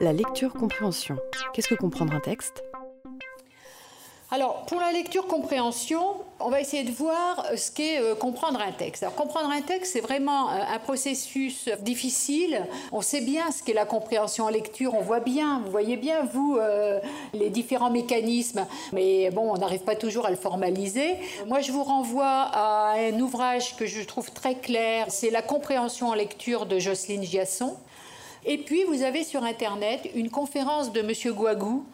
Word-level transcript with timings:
La 0.00 0.12
lecture-compréhension. 0.12 1.16
Qu'est-ce 1.52 1.68
que 1.68 1.74
comprendre 1.74 2.14
un 2.14 2.20
texte? 2.20 2.62
Alors, 4.32 4.62
pour 4.66 4.80
la 4.80 4.92
lecture-compréhension, 4.92 6.00
on 6.38 6.50
va 6.50 6.60
essayer 6.60 6.84
de 6.84 6.92
voir 6.92 7.44
ce 7.56 7.72
qu'est 7.72 7.98
euh, 7.98 8.14
comprendre 8.14 8.60
un 8.60 8.70
texte. 8.70 9.02
Alors, 9.02 9.16
comprendre 9.16 9.50
un 9.50 9.60
texte, 9.60 9.92
c'est 9.92 10.00
vraiment 10.00 10.50
euh, 10.50 10.62
un 10.72 10.78
processus 10.78 11.68
difficile. 11.80 12.64
On 12.92 13.00
sait 13.00 13.22
bien 13.22 13.50
ce 13.50 13.64
qu'est 13.64 13.74
la 13.74 13.86
compréhension 13.86 14.44
en 14.44 14.48
lecture, 14.48 14.94
on 14.94 15.00
voit 15.00 15.18
bien, 15.18 15.60
vous 15.64 15.70
voyez 15.72 15.96
bien, 15.96 16.22
vous, 16.32 16.58
euh, 16.60 17.00
les 17.34 17.50
différents 17.50 17.90
mécanismes, 17.90 18.66
mais 18.92 19.30
bon, 19.30 19.52
on 19.52 19.58
n'arrive 19.58 19.82
pas 19.82 19.96
toujours 19.96 20.26
à 20.26 20.30
le 20.30 20.36
formaliser. 20.36 21.16
Moi, 21.48 21.58
je 21.60 21.72
vous 21.72 21.82
renvoie 21.82 22.24
à 22.52 22.94
un 22.98 23.18
ouvrage 23.18 23.74
que 23.74 23.86
je 23.86 24.00
trouve 24.02 24.30
très 24.30 24.54
clair, 24.54 25.06
c'est 25.08 25.30
La 25.30 25.42
compréhension 25.42 26.08
en 26.08 26.14
lecture 26.14 26.66
de 26.66 26.78
Jocelyne 26.78 27.24
Giasson. 27.24 27.76
Et 28.44 28.58
puis, 28.58 28.84
vous 28.84 29.02
avez 29.02 29.24
sur 29.24 29.44
Internet 29.44 30.08
une 30.14 30.30
conférence 30.30 30.92
de 30.92 31.00
M. 31.00 31.34
Guagou 31.34 31.84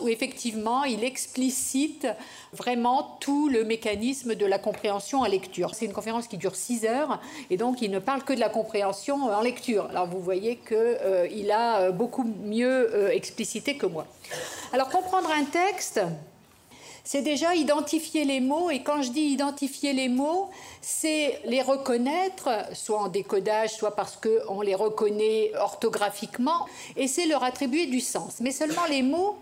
où 0.00 0.08
effectivement 0.08 0.84
il 0.84 1.04
explicite 1.04 2.06
vraiment 2.52 3.16
tout 3.20 3.48
le 3.48 3.64
mécanisme 3.64 4.34
de 4.34 4.46
la 4.46 4.58
compréhension 4.58 5.20
en 5.20 5.26
lecture. 5.26 5.74
C'est 5.74 5.84
une 5.84 5.92
conférence 5.92 6.26
qui 6.26 6.36
dure 6.36 6.56
6 6.56 6.84
heures 6.84 7.20
et 7.50 7.56
donc 7.56 7.80
il 7.82 7.90
ne 7.90 7.98
parle 7.98 8.22
que 8.24 8.32
de 8.32 8.40
la 8.40 8.48
compréhension 8.48 9.24
en 9.24 9.40
lecture. 9.40 9.86
Alors 9.90 10.06
vous 10.06 10.20
voyez 10.20 10.56
qu'il 10.56 10.76
euh, 10.76 11.52
a 11.52 11.80
euh, 11.80 11.90
beaucoup 11.92 12.24
mieux 12.24 12.94
euh, 12.94 13.10
explicité 13.10 13.76
que 13.76 13.86
moi. 13.86 14.06
Alors 14.72 14.88
comprendre 14.88 15.30
un 15.30 15.44
texte, 15.44 16.00
c'est 17.04 17.20
déjà 17.20 17.54
identifier 17.54 18.24
les 18.24 18.40
mots, 18.40 18.70
et 18.70 18.82
quand 18.82 19.02
je 19.02 19.10
dis 19.10 19.20
identifier 19.20 19.92
les 19.92 20.08
mots, 20.08 20.48
c'est 20.80 21.38
les 21.44 21.60
reconnaître, 21.60 22.48
soit 22.72 22.98
en 22.98 23.08
décodage, 23.08 23.70
soit 23.70 23.94
parce 23.94 24.16
qu'on 24.16 24.62
les 24.62 24.74
reconnaît 24.74 25.52
orthographiquement, 25.54 26.66
et 26.96 27.06
c'est 27.06 27.26
leur 27.26 27.44
attribuer 27.44 27.86
du 27.86 28.00
sens. 28.00 28.36
Mais 28.40 28.52
seulement 28.52 28.86
les 28.88 29.02
mots, 29.02 29.36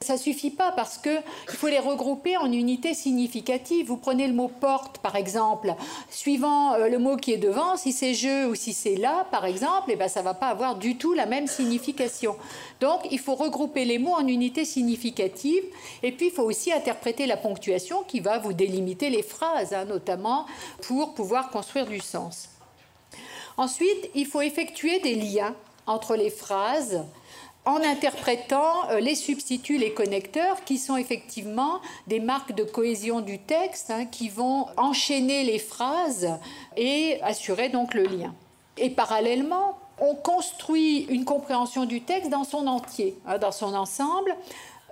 ça 0.00 0.16
suffit 0.16 0.50
pas 0.50 0.70
parce 0.72 0.96
que 0.96 1.18
il 1.48 1.56
faut 1.56 1.66
les 1.66 1.80
regrouper 1.80 2.36
en 2.36 2.50
unités 2.52 2.94
significatives. 2.94 3.86
Vous 3.86 3.96
prenez 3.96 4.28
le 4.28 4.32
mot 4.32 4.48
porte 4.48 4.98
par 4.98 5.16
exemple, 5.16 5.74
suivant 6.08 6.74
euh, 6.74 6.88
le 6.88 6.98
mot 6.98 7.16
qui 7.16 7.32
est 7.32 7.38
devant, 7.38 7.76
si 7.76 7.92
c'est 7.92 8.14
je 8.14 8.46
ou 8.46 8.54
si 8.54 8.72
c'est 8.72 8.94
là 8.94 9.26
par 9.30 9.44
exemple, 9.44 9.90
et 9.90 9.94
eh 9.94 9.96
ben 9.96 10.08
ça 10.08 10.22
va 10.22 10.34
pas 10.34 10.48
avoir 10.48 10.76
du 10.76 10.96
tout 10.96 11.14
la 11.14 11.26
même 11.26 11.46
signification. 11.46 12.36
Donc 12.80 13.00
il 13.10 13.18
faut 13.18 13.34
regrouper 13.34 13.84
les 13.84 13.98
mots 13.98 14.14
en 14.14 14.26
unités 14.26 14.64
significatives 14.64 15.64
et 16.02 16.12
puis 16.12 16.26
il 16.26 16.32
faut 16.32 16.44
aussi 16.44 16.72
interpréter 16.72 17.26
la 17.26 17.36
ponctuation 17.36 18.04
qui 18.04 18.20
va 18.20 18.38
vous 18.38 18.52
délimiter 18.52 19.10
les 19.10 19.22
phrases, 19.22 19.72
hein, 19.72 19.84
notamment 19.84 20.46
pour 20.82 21.14
pouvoir 21.14 21.50
construire 21.50 21.86
du 21.86 22.00
sens. 22.00 22.48
Ensuite, 23.56 24.10
il 24.14 24.26
faut 24.26 24.40
effectuer 24.40 25.00
des 25.00 25.16
liens 25.16 25.54
entre 25.86 26.14
les 26.14 26.30
phrases 26.30 27.02
en 27.68 27.82
interprétant 27.82 28.88
euh, 28.88 28.98
les 28.98 29.14
substituts, 29.14 29.76
les 29.76 29.92
connecteurs, 29.92 30.64
qui 30.64 30.78
sont 30.78 30.96
effectivement 30.96 31.80
des 32.06 32.18
marques 32.18 32.54
de 32.54 32.64
cohésion 32.64 33.20
du 33.20 33.38
texte, 33.38 33.90
hein, 33.90 34.06
qui 34.06 34.30
vont 34.30 34.66
enchaîner 34.78 35.44
les 35.44 35.58
phrases 35.58 36.30
et 36.78 37.20
assurer 37.22 37.68
donc 37.68 37.92
le 37.92 38.04
lien. 38.04 38.34
Et 38.78 38.88
parallèlement, 38.88 39.78
on 40.00 40.14
construit 40.14 41.00
une 41.10 41.26
compréhension 41.26 41.84
du 41.84 42.00
texte 42.00 42.30
dans 42.30 42.44
son 42.44 42.66
entier, 42.66 43.18
hein, 43.26 43.36
dans 43.36 43.52
son 43.52 43.74
ensemble, 43.74 44.34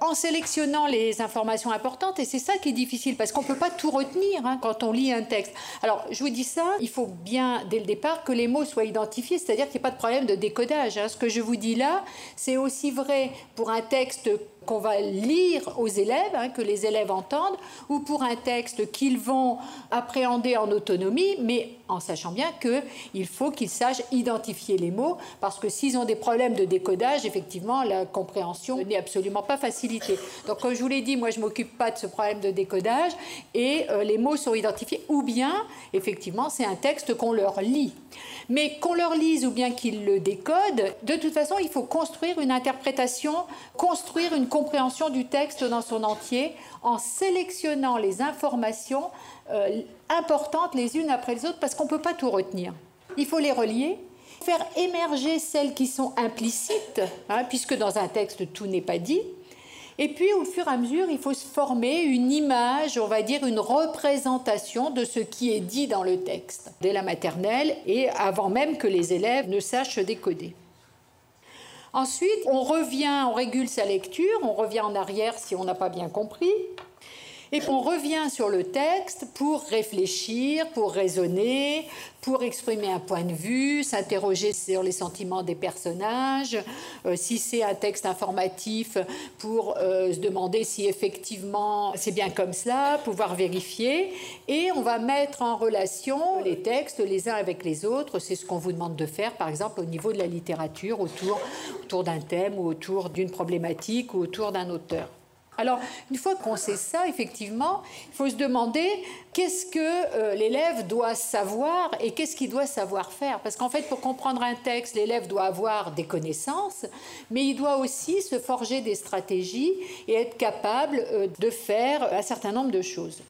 en 0.00 0.14
sélectionnant 0.14 0.86
les 0.86 1.22
informations 1.22 1.70
importantes, 1.70 2.19
et 2.19 2.25
c'est 2.25 2.39
ça 2.39 2.58
qui 2.58 2.70
est 2.70 2.72
difficile, 2.72 3.16
parce 3.16 3.33
qu'on 3.33 3.42
ne 3.42 3.47
peut 3.47 3.56
pas 3.56 3.70
tout 3.70 3.91
retenir 3.91 4.44
hein, 4.44 4.58
quand 4.61 4.83
on 4.83 4.92
lit 4.92 5.12
un 5.12 5.22
texte. 5.22 5.52
Alors, 5.83 6.05
je 6.11 6.22
vous 6.22 6.30
dis 6.30 6.44
ça, 6.44 6.64
il 6.80 6.89
faut 6.89 7.06
bien, 7.06 7.64
dès 7.70 7.78
le 7.78 7.86
départ, 7.86 8.24
que 8.24 8.33
les 8.33 8.48
mots 8.48 8.64
soient 8.64 8.84
identifiés, 8.84 9.39
c'est-à-dire 9.39 9.67
qu'il 9.67 9.80
n'y 9.80 9.86
ait 9.86 9.91
pas 9.91 9.91
de 9.91 9.97
problème 9.97 10.27
de 10.27 10.34
décodage. 10.34 10.98
Hein. 10.98 11.08
Ce 11.08 11.17
que 11.17 11.28
je 11.28 11.41
vous 11.41 11.56
dis 11.56 11.74
là, 11.74 12.05
c'est 12.36 12.56
aussi 12.56 12.91
vrai 12.91 13.30
pour 13.55 13.70
un 13.70 13.80
texte 13.80 14.30
qu'on 14.67 14.78
va 14.78 15.00
lire 15.00 15.62
aux 15.78 15.86
élèves, 15.86 16.34
hein, 16.34 16.48
que 16.48 16.62
les 16.62 16.84
élèves 16.84 17.11
entendent, 17.11 17.56
ou 17.89 18.00
pour 18.00 18.22
un 18.22 18.36
texte 18.36 18.90
qu'ils 18.92 19.18
vont 19.18 19.58
appréhender 19.90 20.57
en 20.57 20.70
autonomie, 20.70 21.36
mais 21.40 21.70
en 21.89 22.01
sachant 22.01 22.33
bien 22.33 22.48
qu'il 22.61 23.27
faut 23.27 23.51
qu'ils 23.51 23.70
sachent 23.70 24.02
identifier 24.13 24.77
les 24.77 24.90
mots, 24.90 25.17
parce 25.40 25.58
que 25.58 25.68
s'ils 25.68 25.96
ont 25.96 26.05
des 26.05 26.17
problèmes 26.17 26.55
de 26.55 26.64
décodage, 26.64 27.24
effectivement, 27.24 27.83
la 27.83 28.05
compréhension 28.05 28.77
n'est 28.85 28.96
absolument 28.96 29.42
pas 29.42 29.57
facilitée. 29.57 30.18
Donc, 30.46 30.61
comme 30.61 30.74
je 30.74 30.83
vous 30.83 30.89
l'ai 30.89 31.02
dit, 31.02 31.17
moi, 31.17 31.30
je 31.30 31.39
ne 31.39 31.45
m'occupe 31.45 31.79
pas 31.79 31.90
de 31.90 31.98
ce 31.98 32.07
problème 32.07 32.40
de 32.40 32.51
décodage, 32.51 33.13
et 33.55 33.86
euh, 33.90 34.02
les 34.02 34.19
mots 34.19 34.36
sont 34.36 34.55
identifiés, 34.55 35.02
ou 35.08 35.23
bien, 35.23 35.55
effectivement, 35.92 36.51
c'est 36.51 36.64
un 36.64 36.74
texte 36.74 37.14
qu'on 37.14 37.33
leur 37.33 37.61
lit. 37.61 37.92
Mais 38.48 38.79
qu'on 38.80 38.95
leur 38.95 39.14
lise 39.14 39.45
ou 39.45 39.51
bien 39.51 39.73
qu'ils 39.73 40.05
le 40.05 40.20
décodent, 40.20 40.95
de 41.02 41.14
toute 41.17 41.33
façon, 41.33 41.57
il 41.61 41.69
faut 41.69 41.83
construire 41.83 42.40
une 42.40 42.51
interprétation, 42.51 43.35
construire 43.77 44.35
une 44.35 44.48
compréhension 44.56 45.11
du 45.11 45.27
texte 45.27 45.64
dans 45.64 45.83
son 45.83 46.02
entier 46.02 46.52
en 46.83 46.96
sélectionnant 46.96 47.98
les 47.98 48.22
informations 48.22 49.11
euh, 49.50 49.83
importantes 50.08 50.74
les 50.74 50.96
unes 50.96 51.11
après 51.11 51.34
les 51.34 51.44
autres 51.44 51.58
parce 51.58 51.74
qu'on 51.74 51.84
ne 51.84 51.90
peut 51.90 52.00
pas 52.00 52.14
tout 52.14 52.30
retenir. 52.30 52.72
Il 53.18 53.27
faut 53.27 53.39
les 53.39 53.52
relier, 53.52 53.98
faire 54.42 54.64
émerger 54.77 55.39
celles 55.39 55.74
qui 55.74 55.86
sont 55.86 56.14
implicites, 56.16 57.02
hein, 57.28 57.45
puisque 57.45 57.77
dans 57.77 57.98
un 57.98 58.08
texte 58.08 58.50
tout 58.55 58.66
n'est 58.66 58.80
pas 58.80 58.98
dit, 58.98 59.20
et 59.98 60.08
puis, 60.08 60.30
au 60.34 60.45
fur 60.45 60.68
et 60.68 60.70
à 60.70 60.77
mesure, 60.77 61.06
il 61.11 61.18
faut 61.18 61.33
se 61.33 61.46
former 61.46 62.02
une 62.02 62.30
image, 62.30 62.98
on 62.98 63.06
va 63.06 63.22
dire 63.22 63.46
une 63.46 63.58
représentation 63.58 64.90
de 64.90 65.06
ce 65.06 65.20
qui 65.20 65.52
est 65.52 65.61
dit 65.61 65.86
dans 65.86 66.02
le 66.02 66.22
texte, 66.22 66.70
dès 66.83 66.92
la 66.92 67.00
maternelle 67.00 67.74
et 67.86 68.11
avant 68.11 68.50
même 68.50 68.77
que 68.77 68.86
les 68.86 69.14
élèves 69.14 69.48
ne 69.48 69.58
sachent 69.58 69.98
décoder. 69.98 70.55
Ensuite, 71.96 72.45
on 72.45 72.62
revient, 72.62 73.24
on 73.27 73.33
régule 73.33 73.70
sa 73.70 73.86
lecture, 73.86 74.39
on 74.42 74.52
revient 74.52 74.83
en 74.83 74.95
arrière 74.95 75.33
si 75.39 75.57
on 75.57 75.64
n'a 75.64 75.74
pas 75.74 75.89
bien 75.89 76.11
compris, 76.11 76.52
et 77.52 77.61
on 77.68 77.80
revient 77.80 78.29
sur 78.30 78.48
le 78.48 78.64
texte 78.64 79.27
pour 79.34 79.62
réfléchir, 79.64 80.68
pour 80.70 80.92
raisonner, 80.92 81.86
pour 82.20 82.42
exprimer 82.42 82.90
un 82.90 82.98
point 82.98 83.23
de 83.23 83.33
vue, 83.33 83.84
s'interroger 83.84 84.52
sur 84.52 84.83
les 84.83 84.90
sentiments 84.90 85.45
des 85.45 85.55
personnages, 85.55 86.58
euh, 87.07 87.14
si 87.14 87.39
c'est 87.39 87.62
un 87.62 87.74
texte 87.74 88.05
informatif, 88.05 88.98
pour 89.39 89.77
euh, 89.79 90.12
se 90.12 90.18
demander 90.18 90.64
si 90.64 90.86
effectivement 90.86 91.92
c'est 91.95 92.11
bien 92.11 92.30
comme 92.30 92.52
cela, 92.52 92.98
pouvoir 93.05 93.36
vérifier. 93.36 94.13
Et 94.48 94.73
on 94.74 94.83
va 94.83 94.98
mettre 94.98 95.42
en 95.42 95.57
relation 95.57 96.42
les 96.42 96.63
textes 96.63 96.98
les 96.98 97.28
uns 97.28 97.34
avec 97.34 97.64
les 97.64 97.84
autres. 97.84 98.18
C'est 98.18 98.34
ce 98.34 98.45
qu'on 98.45 98.58
vous 98.58 98.73
demande 98.73 98.96
de 98.96 99.07
faire, 99.07 99.33
par 99.34 99.48
exemple, 99.48 99.80
au 99.80 99.84
niveau 99.84 100.13
de 100.13 100.18
la 100.18 100.27
littérature, 100.27 101.01
autour, 101.01 101.40
autour 101.83 102.02
d'un 102.02 102.18
thème 102.18 102.58
ou 102.58 102.67
autour 102.67 103.11
d'une 103.11 103.30
problématique 103.30 104.14
ou 104.14 104.18
autour 104.18 104.51
d'un 104.51 104.68
auteur. 104.70 105.08
Alors, 105.58 105.78
une 106.11 106.17
fois 106.17 106.34
qu'on 106.34 106.56
sait 106.56 106.77
ça, 106.77 107.08
effectivement, 107.08 107.83
il 108.08 108.14
faut 108.14 108.28
se 108.28 108.34
demander 108.34 108.89
qu'est-ce 109.33 109.67
que 109.67 109.78
euh, 109.78 110.34
l'élève 110.34 110.86
doit 110.86 111.14
savoir 111.14 111.90
et 112.00 112.12
qu'est-ce 112.12 112.36
qu'il 112.36 112.50
doit 112.50 112.67
savoir 112.67 113.12
faire. 113.12 113.40
Parce 113.40 113.56
qu'en 113.56 113.68
fait, 113.68 113.89
pour 113.89 114.00
comprendre 114.00 114.42
un 114.42 114.55
texte, 114.55 114.95
l'élève 114.95 115.27
doit 115.27 115.45
avoir 115.45 115.92
des 115.92 116.05
connaissances, 116.05 116.86
mais 117.30 117.45
il 117.45 117.55
doit 117.55 117.78
aussi 117.78 118.22
se 118.22 118.39
forger 118.39 118.80
des 118.80 118.95
stratégies 118.95 119.72
et 120.08 120.14
être 120.14 120.36
capable 120.36 121.05
euh, 121.12 121.27
de 121.39 121.50
faire 121.50 122.12
un 122.12 122.22
certain 122.22 122.52
nombre 122.52 122.70
de 122.70 122.83
choses. 122.83 123.22